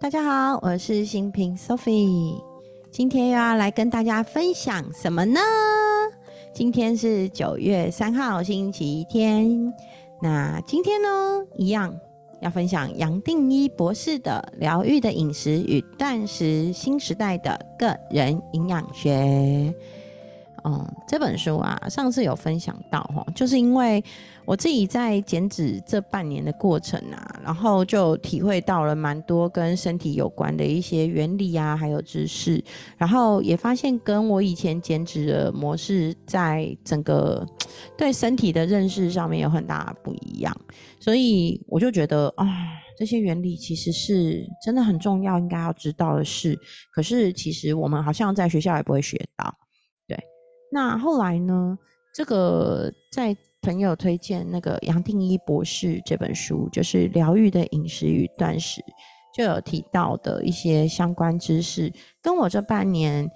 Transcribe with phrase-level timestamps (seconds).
[0.00, 2.42] 大家好，我是新平 Sophie，
[2.90, 5.38] 今天又要来跟大家分享什么呢？
[6.54, 9.70] 今天是九月三号，星期天。
[10.22, 11.94] 那今天呢，一样
[12.40, 19.12] 要分享杨定一博士的《疗愈的饮食与断食：新时代的个人营养学》。
[20.64, 24.02] 嗯，这本书啊，上次有分享到哈，就是因为
[24.50, 32.60] 我自己在减脂这半年的过程啊，然后就体会到了蛮多跟身体有关的一些原理啊，还有知识，
[32.98, 37.46] 然后也发现跟我以前减脂的模式，在整个
[37.96, 40.52] 对身体的认识上面有很大的不一样，
[40.98, 42.44] 所以我就觉得啊，
[42.98, 46.58] 这些原理其实是真的很重要，应该要知道的事，
[46.92, 49.54] 可是其实我们好像在学校也不会学到。
[50.08, 50.18] 对
[50.72, 51.78] 那后来呢？
[52.12, 58.80] 这个在朋友推荐那个杨定一博士这本书，就是《疗愈的饮食与断食》，
[59.34, 63.30] 就有提到的一些相关知识，跟我这半年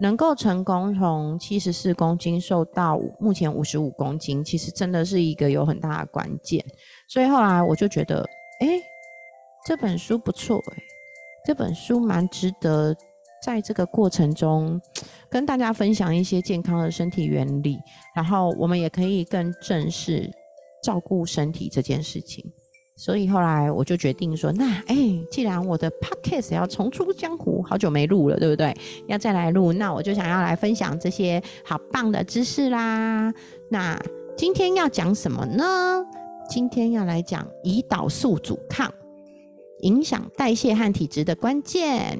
[0.00, 6.64] 能够成功从七十四公斤瘦到目前五十五公斤，其实真的是一个有很大的关键。
[7.08, 8.20] 所以后来我就觉得，
[8.60, 8.68] 哎，
[9.66, 10.82] 这本书不错，哎，
[11.46, 12.96] 这本书蛮值得。
[13.42, 14.80] 在这个过程中，
[15.30, 17.78] 跟大家分享一些健康的身体原理，
[18.14, 20.30] 然后我们也可以更正视
[20.82, 22.44] 照顾身体这件事情。
[22.96, 24.96] 所以后来我就决定说，那哎，
[25.30, 28.76] 既然我的 podcast 要重出江湖，好久没录了，对不对？
[29.08, 33.32] 要再来录，那我就想要来分享这些好棒的知识啦。
[33.70, 33.98] 那
[34.36, 36.04] 今天要讲什么呢？
[36.46, 38.92] 今天要来讲胰岛素阻抗
[39.80, 42.18] 影响代谢和体质的关键。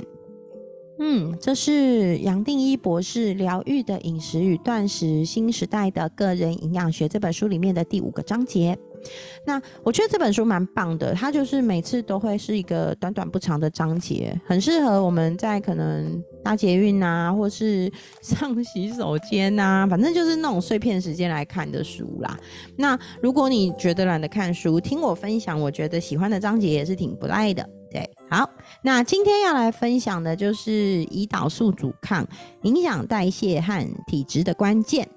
[1.03, 8.79] 嗯，这是杨定一博士《疗愈的饮食与断食：新时代的个人营养学》这本书里面的第五个章节。
[9.47, 17.91] 那我觉得这本书蛮棒的，它就是每次都会是一个短短不长的章节，很适合我们在可能搭捷运啊，或是
[18.21, 22.39] 上洗手间啊，反正就是那种碎片时间来看的书啦。
[22.77, 27.67] 那如果你觉得懒得看书，听我分享，我觉得喜欢的章节也是挺不赖的。
[27.91, 28.49] 对，好，
[28.83, 32.27] 那今天要来分享的就是胰岛素阻抗
[32.63, 35.09] 影响代谢和体质的关键。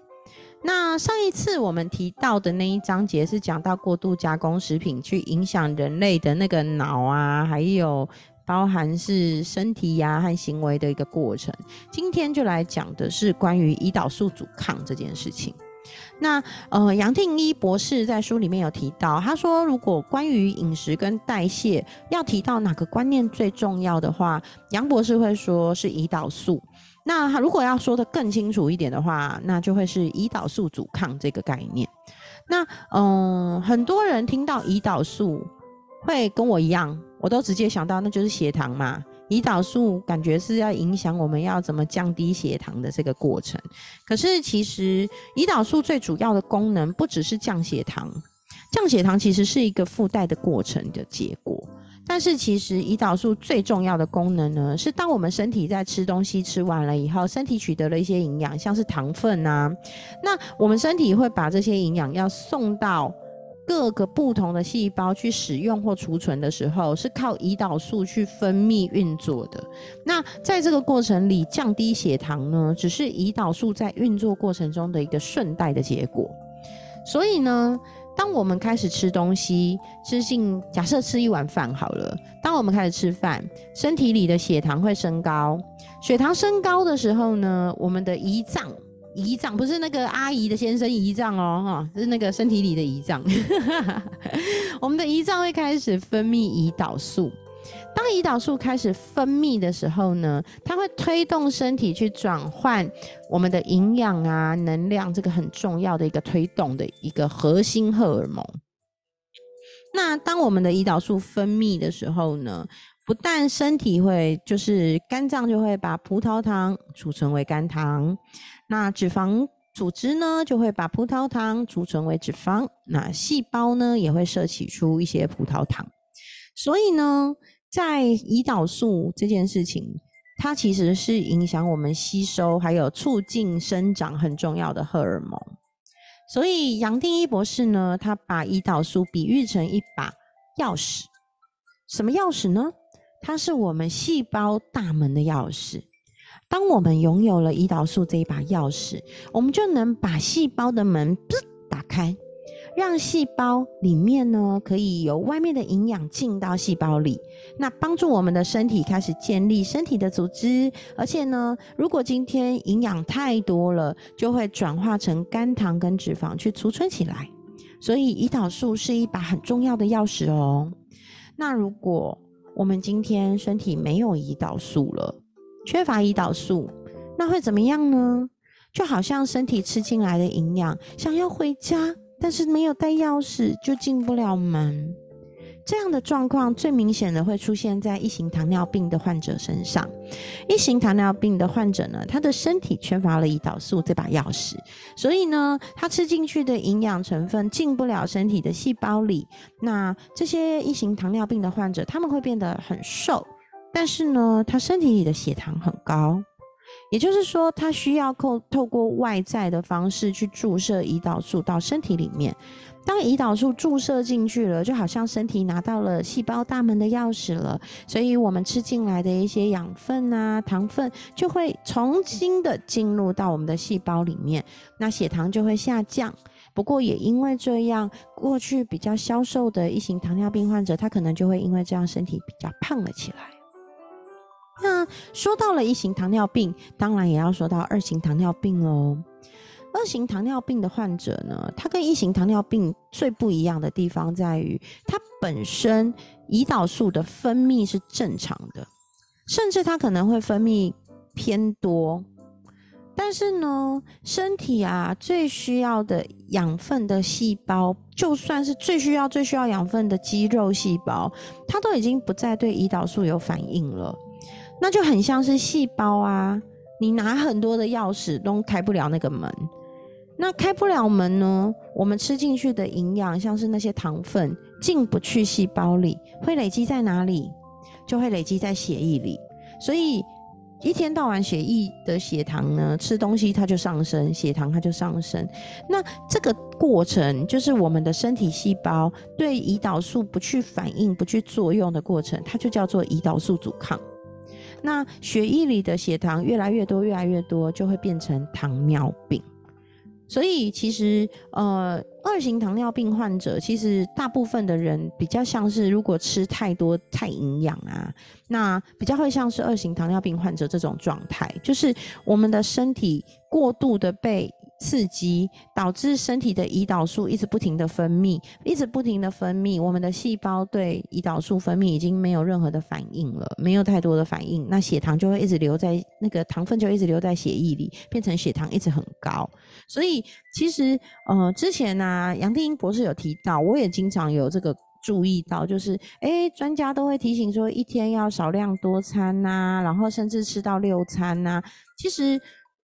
[0.63, 8.07] 那上一次我们提到的那一章节是讲到过度加工食品去影响人类的那个脑啊，还有
[8.45, 11.53] 包含是身体呀和行为的一个过程。
[11.91, 15.53] 今天就来讲的是关于胰岛素阻抗这件事情。
[16.19, 26.61] 那呃，杨定一博士在书里面有提到，他说，如果关于饮食跟代谢要提到哪个观念最重要的话，杨博士会说是胰岛素。
[27.05, 31.87] 那他如果要说的更清楚一点的话，那就会是胰岛素阻抗这个概念。
[32.47, 35.45] 那嗯，很多人听到胰岛素
[36.01, 39.03] 会跟我一样，我都直接想到那就是血糖嘛。
[39.33, 43.59] 胰岛素感觉是要影响我们要怎么降低血糖的这个过程，
[44.05, 48.13] 可是其实胰岛素最主要的功能不只是降血糖，
[48.71, 51.67] 降血糖其实是一个附带的过程的结果。
[52.05, 59.71] 但是其实胰岛素最重要的功能呢，是当我们身体在吃东西吃完了以后，身体取得了一些营养，像是糖分啊，
[60.21, 63.11] 那我们身体会把这些营养要送到。
[63.65, 69.63] 各个不同的细胞去使用或储存的时候，是靠胰岛素去分泌运作的。
[70.05, 76.29] 那在这个过程里，降低血糖呢，只是胰岛素在运作过程中的一个顺带的结果。
[77.05, 77.79] 所以呢，
[78.15, 83.43] 当我们开始吃东西，吃进假设吃一碗饭好了，当我们开始吃饭，
[83.73, 85.59] 身体里的血糖会升高。
[86.01, 88.69] 血糖升高的时候呢，我们的胰脏。
[89.15, 93.23] 胰脏不是那个阿姨的先生胰脏哦，哈，是那个身体里的胰脏。
[94.81, 97.31] 我们的胰脏会开始分泌胰岛素。
[97.95, 102.89] 当胰岛素开始分泌的时候呢，它会推动身体去转换
[103.29, 108.43] 我们的营养啊、能量，这个很重要的一个推动的一个核心荷尔蒙。
[109.93, 112.65] 那当我们的胰岛素分泌的时候呢，
[113.05, 118.17] 不但身体会，就是肝脏就会把葡萄糖储存为肝糖。
[118.73, 122.67] 那脂肪组织呢，就会把葡萄糖储存为脂肪。
[122.87, 125.87] 那细胞呢，也会摄取出一些葡萄糖。
[126.55, 127.35] 所以呢，
[127.71, 129.93] 在胰岛素这件事情，
[130.37, 135.39] 它其实是影响我们吸收还有促进生长很重要的荷尔蒙。
[136.33, 140.11] 所以杨定一博士呢，他把胰岛素比喻成一把
[140.57, 141.03] 钥匙。
[141.87, 142.71] 什么钥匙呢？
[143.21, 145.83] 它是我们细胞大门的钥匙。
[146.53, 149.01] 当我们拥有了胰岛素这一把钥匙，
[149.31, 151.17] 我们就能把细胞的门
[151.67, 152.15] 打开，
[152.77, 157.19] 让细胞里面呢可以有外面的营养进到细胞里，
[157.57, 160.71] 那帮助我们的身体开始建立身体的组织。
[160.95, 167.27] 而且呢，如果今天营养太多了，就会转化成肝糖跟脂肪去储存起来。
[167.81, 170.71] 所以胰岛素是一把很重要的钥匙哦。
[171.35, 172.15] 那如果
[172.55, 175.15] 我们今天身体没有胰岛素了，
[175.65, 176.69] 缺乏胰岛素，
[177.17, 178.29] 那会怎么样呢？
[178.73, 184.95] 就好像身体吃进来的营养，想要回家，但是没有带钥匙，就进不了门。
[185.65, 189.87] 这样的状况最明显的会出现在一型糖尿病的患者身上。
[190.49, 194.55] 一型糖尿病的患者呢，他的身体缺乏了胰岛素这把钥匙，
[194.97, 199.25] 所以呢，他吃进去的营养成分进不了身体的细胞里。
[199.61, 203.25] 那这些一型糖尿病的患者，他们会变得很瘦，
[203.73, 206.23] 但是呢，他身体里的血糖很高。
[206.91, 212.35] 也就是说，他需要透透过外在的方式去注射胰岛素到身体里面。
[212.85, 224.43] 当胰岛素注射进去了，就好像身体拿到了细胞大门的钥匙了，所以我们吃进来的一些养分啊、糖分就会重新的进入到我们的细胞里面，
[224.79, 226.13] 那血糖就会下降。
[226.53, 233.32] 不过也因为这样，过去比较消瘦的一型糖尿病患者，他可能就会因为这样身体比较胖了起来。
[234.63, 238.97] 那说到了一型糖尿病，当然也要说到二型糖尿病哦。
[239.73, 245.93] 二型糖尿病的患者呢，他跟一型糖尿病最不一样的地方在于，他本身
[246.29, 248.65] 胰岛素的分泌是正常的，
[249.27, 250.71] 甚至他可能会分泌
[251.15, 252.03] 偏多。
[252.95, 261.11] 但是呢，身体啊最需要的养分的细胞，就算是最需要最需要养分的肌肉细胞，
[261.47, 263.97] 它都已经不再对胰岛素有反应了。
[264.63, 266.41] 那就很像是细胞啊，
[266.79, 269.29] 你拿很多的钥匙都开不了那个门。
[270.15, 271.53] 那开不了门呢？
[271.75, 277.29] 我们吃进去的营养，像是那些糖分进不去细胞里，会累积在哪里？
[277.85, 279.19] 就会累积在血液里。
[279.59, 280.01] 所以
[280.61, 285.27] 一天到晚血液的血糖呢，吃东西它就上升，血糖它就上升。
[285.67, 293.77] 那这个过程就是我们的身体细胞对胰岛素不去反应、不去作用的过程，它就叫做胰岛素阻抗。
[294.63, 299.21] 那血液里的血糖越来越多，越来越多，就会变成糖尿病。
[300.07, 307.93] 所以其实，呃，二型糖尿病患者其实大部分的人比较像是，如果吃太多太营养啊，
[308.27, 311.73] 那比较会像是二型糖尿病患者这种状态，就是
[312.05, 314.33] 我们的身体过度的被。
[314.63, 329.29] 刺激导致身体的胰岛素一直不停的分泌，一直不停的分泌，我们的细胞对胰岛素分泌已经没有任何的反应了，没有太多的反应，那血糖就会一直留在那个糖分就一直留在血液里，变成血糖一直很高。
[329.67, 330.01] 所以
[330.33, 341.43] 其实呃之前呢，杨定英博士有提到，我也经常有这个注意到，就是诶专家都会提醒说，一天要少量多餐呐，然后甚至吃到六餐呐，
[341.77, 342.17] 其实。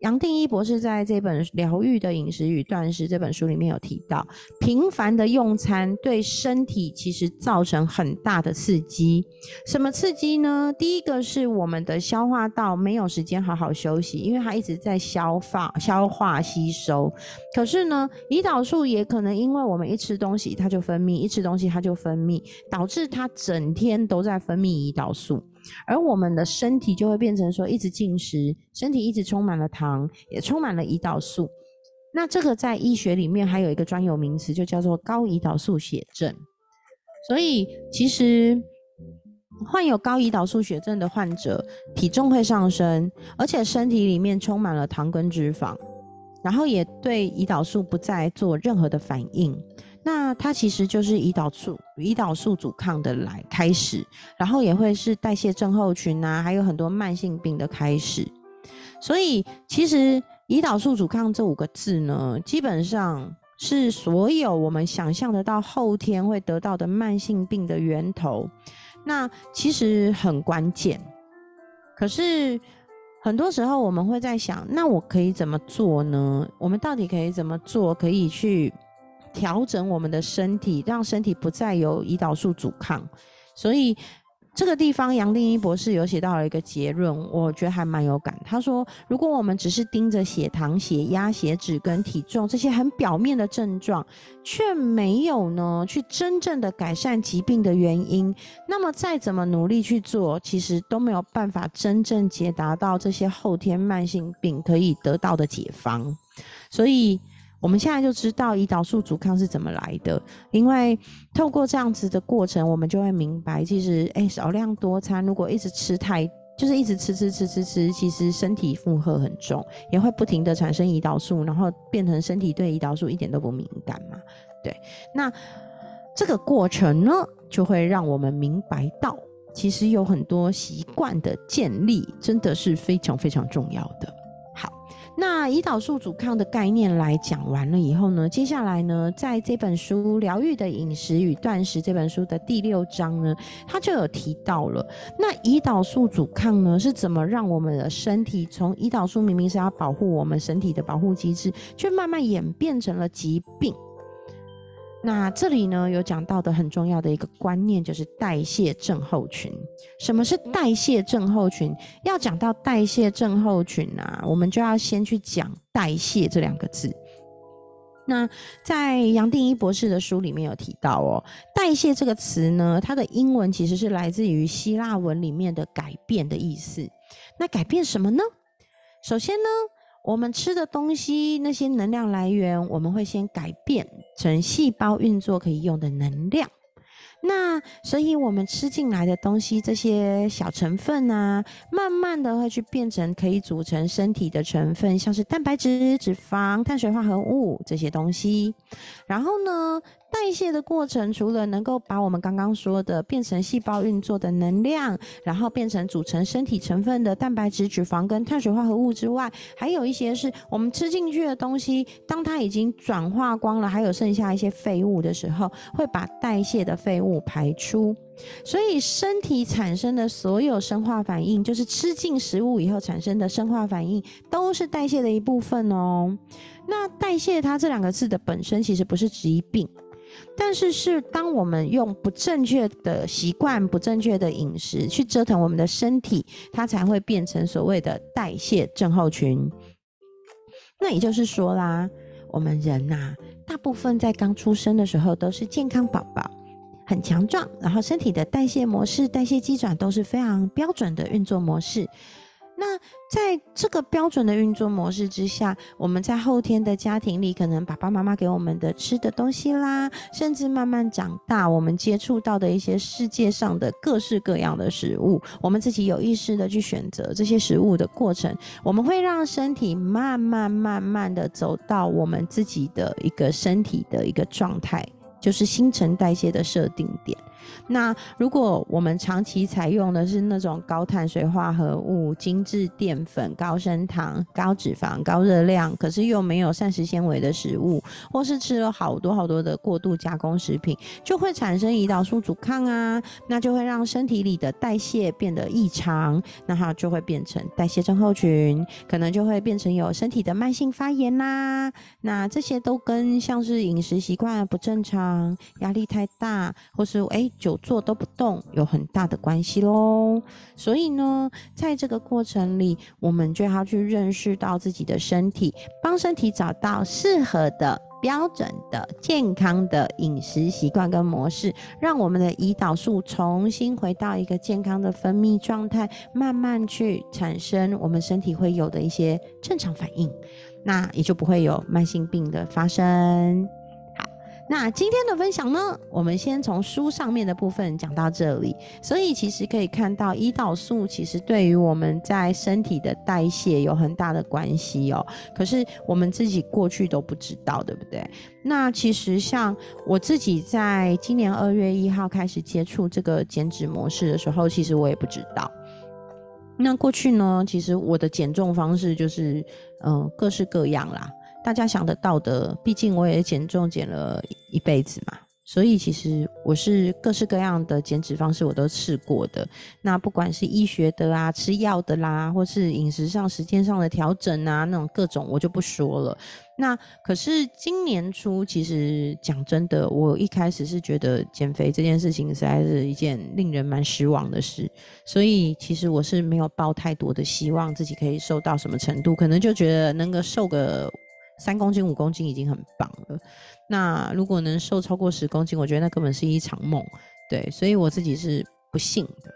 [0.02, 4.26] 杨定一博士在这本《疗愈的饮食与断食》这本书里面有提到，
[4.58, 9.24] 频繁的用餐对身体其实造成很大的刺激。
[9.64, 10.72] 什么刺激呢？
[10.76, 17.12] 第一个是我们的消化道没有时间好好休息，因为它一直在消化、消化吸收。
[17.54, 25.40] 可是呢，胰岛素也可能因为我们一吃东西它就分泌，一吃东西它就分泌，导致它整天都在分泌胰岛素。
[25.86, 31.48] 而我们的身体就会变成说，一直进食，身体一直充满了糖，也充满了胰岛素。
[32.14, 36.34] 那这个在医学里面还有一个专有名词，就叫做高胰岛素血症。
[37.28, 38.60] 所以，其实
[39.66, 41.64] 患有高胰岛素血症的患者，
[41.94, 45.76] 体重会上升，而且身体里面充满了糖跟脂肪，
[46.42, 49.56] 然后也对胰岛素不再做任何的反应。
[50.04, 54.04] 那它其实就是胰岛素、胰岛素阻抗的来开始，
[54.36, 58.26] 然后也会是代谢症候群啊，还有很多慢性病的开始。
[59.00, 68.48] 所以，其实胰岛素阻抗这五个字呢，基本上是所有我们想象得到后天会得到的慢性病的源头。
[69.04, 71.00] 那其实很关键。
[71.96, 72.58] 可是
[73.22, 76.48] 很多时候我们会在想，那我可以怎么做呢？
[76.58, 78.72] 我们到底可以怎么做，可以去？
[79.32, 83.06] 调整我们的身体，让身体不再有胰岛素阻抗。
[83.54, 83.96] 所以
[84.54, 88.38] 这个地方，杨定一博士有写到了一个结论，我觉得还蛮有感。
[88.44, 94.06] 他说，如果我们只是盯着血糖、血压、血脂跟体重这些很表面的症状，
[94.44, 98.34] 却没有呢去真正的改善疾病的原因，
[98.68, 106.14] 那么再怎么努力去做，其实都没有办法真正解答到这些后天慢性病可以得到的解方。
[106.70, 107.18] 所以。
[107.62, 110.98] 我们现在就知道胰岛素阻抗是怎么来的，因为
[111.32, 116.28] 透过这样子的过程，我们就会明白，其实哎少量多餐，如果一直吃太，
[116.58, 124.18] 就是一直吃吃吃吃吃，其实身体负荷很重，也会不停的产生胰岛素，然后变成身体对胰岛素一点都不敏感嘛。
[124.64, 124.76] 对，
[125.14, 125.32] 那
[126.16, 127.12] 这个过程呢，
[127.48, 129.16] 就会让我们明白到，
[129.54, 134.21] 其实有很多习惯的建立，真的是非常非常重要的。
[135.22, 143.32] 那胰岛素阻抗的概念来讲完了以后呢，接下来呢，在这本书《疗愈的饮食与断食》这本书的第六章呢，
[143.64, 144.84] 它就有提到了，
[145.16, 153.72] 那胰岛素阻抗呢是怎么让我们的身体从胰岛素明明是要保护我们身体的保护机制，却慢慢演变成了疾病。
[155.04, 159.52] 那这里呢有讲到的很重要的一个观念，就是代谢症候群。
[159.98, 161.74] 什么是代谢症候群？
[162.04, 166.94] 要讲到代谢症候群啊，我们就要先去讲代谢这两个字。
[168.06, 168.28] 那
[168.64, 176.88] 在杨定一博士的书里面有提到哦，代谢这个词呢，它的英文其实是来自于希腊文里面的改变的意思。
[177.38, 178.22] 那改变什么呢？
[179.02, 179.48] 首先呢。
[180.04, 186.48] 我们吃的东西，那些能量来源，我们会先改变成细胞运作可以用的能量。
[187.24, 198.52] 那所以，我们吃进来的东西，这些小成分啊，慢慢的会去变成可以组成身体的成分，像是蛋白质、脂肪、碳水化合物这些东西。
[199.06, 199.80] 然后呢？
[200.12, 217.96] 代谢的过程，除了能够把我们刚刚说的变成细胞运作的能量，然后变成组成身体成分的蛋白质、脂肪跟碳水化合物之外，还有一些是我们吃进去的东西，当它已经转化光了，还有剩下一些废物的时候，会把代谢的废物排出。
[218.44, 224.00] 所以身体产生的所有生化反应，就是吃进食物以后产生的生化反应，
[224.30, 226.16] 都是代谢的一部分哦。
[226.68, 229.66] 那代谢它这两个字的本身其实不是疾病。
[230.36, 239.50] 但是是当我们用不正确的习惯、不正确的饮食去折腾我们的身体，它才会变成所谓的代谢症候群。
[240.80, 241.88] 那也就是说啦，
[242.28, 243.14] 我们人呐，
[243.46, 246.30] 大部分在刚出生的时候都是健康宝宝，
[246.86, 251.88] 很强壮，然后身体的代谢模式、代谢机转都是非常标准的运作模式。
[252.62, 252.78] 那
[253.10, 274.86] 在这个标准的运作模式之下，我们在后天的家庭里，可能爸爸妈妈给我们的吃的东西啦，甚至慢慢长大，我们接触到的一些世界上的各式各样的食物，我们自己有意识的去选择这些食物的过程，我们会让身体慢慢慢慢的走到我们自己的一个身体的一个状态，
[275.22, 277.16] 就是新陈代谢的设定点。
[277.66, 301.72] 那如果我们长期采用的是那种高碳水化合物、精致淀粉、高升糖、高脂肪、高热量，可是又没有膳食纤维的食物，或是吃了好多好多的过度加工食品，就会产生胰岛素阻抗啊，那就会让身体里的代谢变得异常，那它就会变成代谢症候群，可能就会变成有身体的慢性发炎啦。
[302.02, 305.11] 那这些都跟像是饮食习惯不正常、
[305.60, 307.28] 压力太大，或是哎。
[307.38, 310.22] 久坐都不动，有很大的关系喽。
[310.54, 315.52] 所以呢，在这个过程里，我们就要去认识到自己的身体，
[315.82, 330.08] 帮身体找到适合的、标准的、健康的饮食习惯跟模式，让我们的胰岛素重新回到一个健康的分泌状态，慢慢去产生我们身体会有的一些正常反应，
[330.64, 333.61] 那也就不会有慢性病的发生。
[334.52, 338.54] 那今天的分享呢，我们先从书上面的部分讲到这里。
[338.82, 345.02] 所以其实可以看到，胰岛素其实对于我们在身体的代谢有很大的关系哦。
[345.34, 348.06] 可是我们自己过去都不知道，对不对？
[348.42, 349.56] 那其实像
[349.86, 355.50] 我自己在今年二月一号开始接触这个减脂模式的时候，其实我也不知道。
[356.58, 359.42] 那过去呢，其实我的减重方式就是，
[359.82, 361.10] 嗯，各式各样啦。
[361.44, 369.46] 大家想得到的，毕竟我也减重减了一辈子嘛，所以其实我是各式各样的减脂方式我都试过的。
[369.80, 376.16] 那不管是医学的啊，吃药的啦，或是饮食上、时间上的调整啊，那种各种我就不说了。
[376.56, 384.70] 那可是今年初，其实讲真的，我一开始是觉得减肥这件事情实在是一件令人蛮失望的事，
[385.04, 390.88] 所以其实我是没有抱太多的希望自己可以瘦到什么程度，可能就觉得能够瘦个。
[391.38, 393.18] 三公斤、五公斤已经很棒了。
[393.68, 396.82] 那如果能瘦超过十公斤，我觉得那根本是一场梦。
[397.30, 399.32] 对，所以我自己是不信的。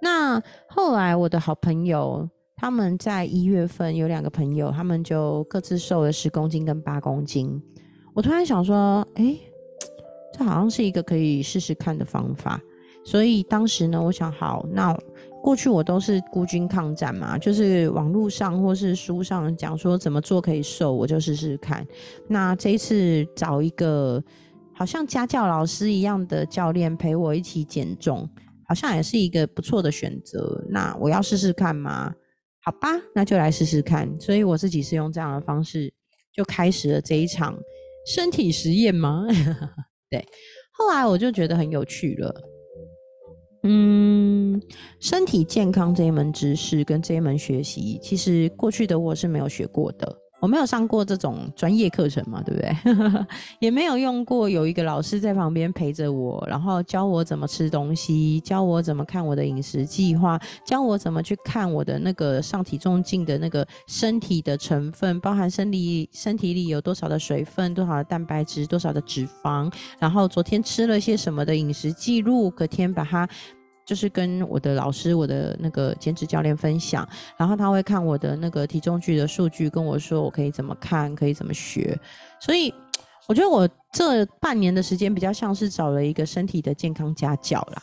[0.00, 7.60] 那后来我的好朋友他们在一月份有两个朋友，他们就各自瘦了十公斤跟八公斤。
[8.14, 9.36] 我突然想说，哎，
[10.32, 12.60] 这好像是一个可以试试看的方法。
[13.04, 14.96] 所以当时呢，我想，好，那
[15.44, 21.86] 过去我都是孤军抗战嘛，就是网络上或是书上讲说怎么做可以瘦，我就试试看。
[22.26, 24.24] 那这一次找一个
[24.72, 28.26] 好像家教老师一样的教练陪我一起减重，
[28.66, 30.64] 好像也是一个不错的选择。
[30.70, 32.10] 那我要试试看吗？
[32.62, 34.08] 好吧，那就来试试看。
[34.18, 35.92] 所以我自己是用这样的方式，
[36.32, 37.54] 就开始了这一场
[38.06, 39.26] 身体实验吗？
[40.08, 40.26] 对，
[40.72, 42.34] 后来我就觉得很有趣了。
[43.66, 44.43] 嗯，
[45.00, 50.16] 身体健康这一门知识跟这一门学习，其实过去的我是没有学过的。
[50.40, 52.76] 我没有上过这种专业课程嘛，对不对？
[53.60, 73.26] 也没有用过有一个老师在旁边陪着我，然后教我怎么吃东西，教我怎么看我的饮食计划，教我怎么去看我的那个上体重镜的那个身体的成分，包含身体身体里有多少的水分，多少的蛋白质，多少的脂肪，然后昨天吃了些什么的饮食记录，隔天把它。
[73.86, 81.98] 就是跟我的老师，我的那个兼职教练分享，然后他会看我的那个体重计的数据，跟我说我可以怎么看，可以怎么学。
[82.40, 82.72] 所以
[83.26, 87.82] 我觉得我这半年的时间比较像是找了一个身体的健康家教啦。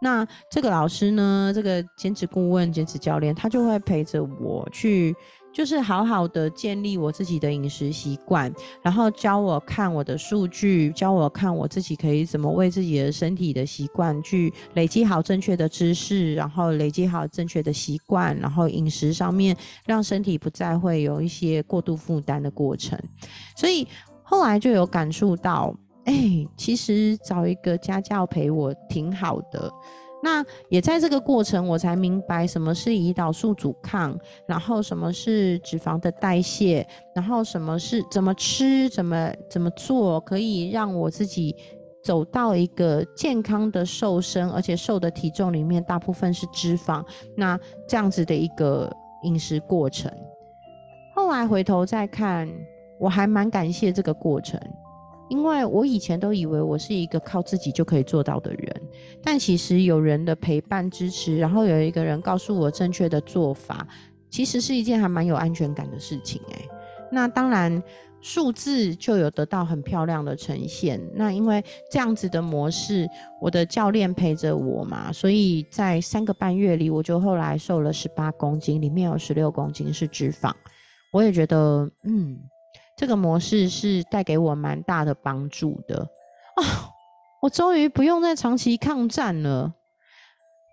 [0.00, 5.14] 那这个老师呢，这个兼职顾问、兼职教练，他就会陪着我去。
[5.52, 22.96] 就是好好的建立我自己的饮食习惯，然后教我看我的数据，教我看我自己可以怎么为自己的身体的习惯去累积好正确的知识，然后累积好正确的习惯，然后饮食上面让身体不再会有一些过度负担的过程。
[23.56, 23.86] 所以
[24.22, 25.74] 后来就有感触到，
[26.04, 29.72] 哎，其实找一个家教陪我挺好的。
[30.22, 41.54] 那也在这个过程，我才明白什么是胰岛素阻抗，然后什么是脂肪的代谢，然后什么是怎么吃，怎么怎么做，可以让我自己
[42.02, 47.04] 走到一个健康的瘦身，而且瘦的体重里面大部分是脂肪，
[47.36, 48.90] 那这样子的一个
[49.22, 50.10] 饮食过程。
[51.14, 52.48] 后来回头再看，
[52.98, 54.60] 我还蛮感谢这个过程。
[55.28, 58.82] 因为我以前都以为我是一个靠自己就可以做到的人，
[59.22, 63.86] 但其实有人的陪伴支持，然后有一个人告诉我正确的做法，
[64.30, 66.68] 其实是一件还蛮有安全感的事情诶，
[67.12, 67.82] 那当然
[68.20, 71.00] 数字就有得到很漂亮的呈现。
[71.14, 73.08] 那因为这样子的模式，
[73.40, 80.52] 我的教练陪着我嘛，所以在三个半月里，我就后来瘦了十八公斤，里面有十六公斤是脂肪。
[81.12, 82.38] 我也觉得，嗯。
[82.98, 86.00] 这个模式是带给我蛮大的帮助的
[86.56, 86.90] 啊！
[87.40, 89.72] 我终于不用再长期抗战了。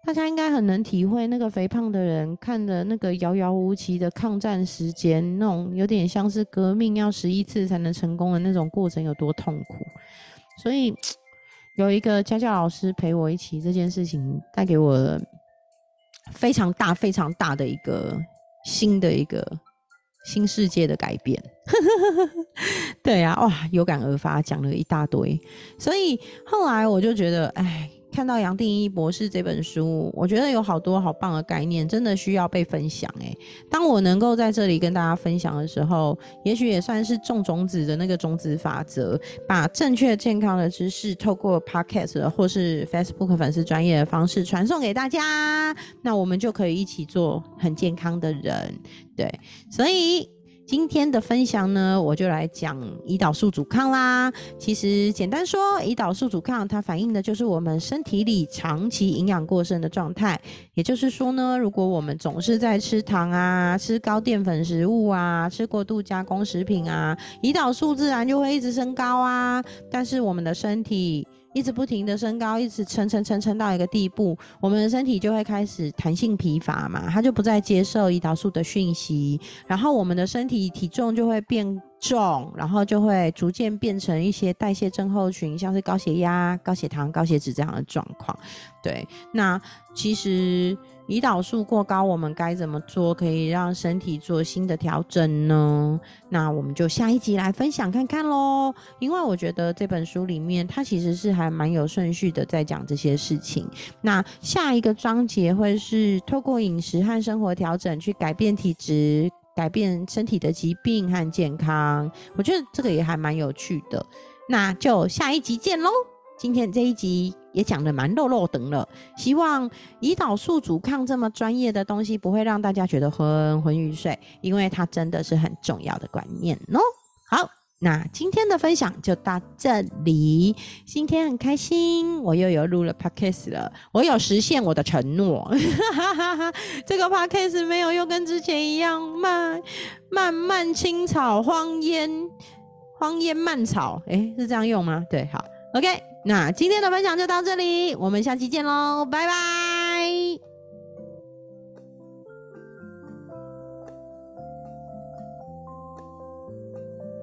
[0.04, 9.76] 大家应该很能体会那个肥胖的人看的那个遥遥无期的抗战时间，那种有点像是革命要十一次才能成功的那种过程有多痛苦。
[10.64, 10.92] 所以
[11.78, 15.20] 有一个家教老师陪我一起，这件事情带给我
[16.32, 18.18] 非常大、非常大的一个
[18.64, 19.46] 新的一个。
[20.26, 21.42] 新世界的改变，
[23.02, 25.40] 对呀，哇，有感而发，讲了一大堆，
[25.80, 27.90] 所以后来我就觉得，哎。
[28.15, 33.13] 看到杨定一博士这本书，我觉得有好多好棒的概念，真的需要被分享。
[33.19, 33.38] 诶，
[33.69, 48.73] 当我能够在这里跟大家分享的时候，也许也算是种种子的那个种子法则，把正确健康的知识透过 Podcast 或是 Facebook 粉丝专业的方式传送给大家，那我们就可以一起做很健康的人。
[49.17, 49.30] 对，
[49.69, 50.35] 所以。
[50.65, 52.75] 今天的分享呢，我就来讲
[53.06, 54.34] 胰岛素阻抗啦。
[54.58, 60.41] 其实简单说，胰岛素阻抗它反映的就是我们身体里长期营养过剩的状态。
[60.73, 69.63] 也就是说呢，如果我们总是在吃糖啊、吃高淀粉食物啊、吃过度加工食品啊，胰岛素自然就会一直升高啊。
[69.91, 71.28] 但是我们的身体。
[71.56, 88.38] 一直不停的升高，一直撑撑撑撑到一个地步，我们的身体就会开始弹性疲乏嘛，它就不再接受胰岛素的讯息，然后我们的身体体重就会变重，然后就会逐渐变成一些代谢症候群，像是高血压、高血糖、高血脂这样的状况。
[88.84, 89.60] 对，那
[89.94, 90.78] 其实。
[91.08, 96.00] 胰岛素过高，我们该怎么做可以让身体做新的调整呢？
[96.30, 98.74] 那我们就下一集来分享看看喽。
[98.98, 103.70] 因为我觉得这本书里面，它其实是还蛮有顺序的，在讲这些事情。
[104.02, 112.12] 那下一个章节会是透过饮食和生活调整去改变体质，改变身体的疾病和健康。
[112.36, 114.04] 我觉得这个也还蛮有趣的。
[114.50, 115.89] 那就下一集见喽。
[116.38, 119.69] 今天这一集也讲的蛮肉肉等了，希望
[120.02, 126.80] 胰岛素阻抗这么专业的东西不会让大家觉得昏昏欲睡，因为它真的是很重要的观念哦。
[127.30, 135.50] 好，那今天的分享就到这里，今天很开心，我又有录了 podcast 了，我有实现我的承诺，
[136.86, 139.62] 这个 podcast 没有又跟之前一样慢
[140.12, 142.30] 慢慢青草荒烟
[143.00, 145.02] 荒烟蔓草，诶，是这样用吗？
[145.10, 145.43] 对，好。
[145.74, 145.88] OK，
[146.28, 149.75] 那今天的分享就到这里，我们下期见喽，拜拜。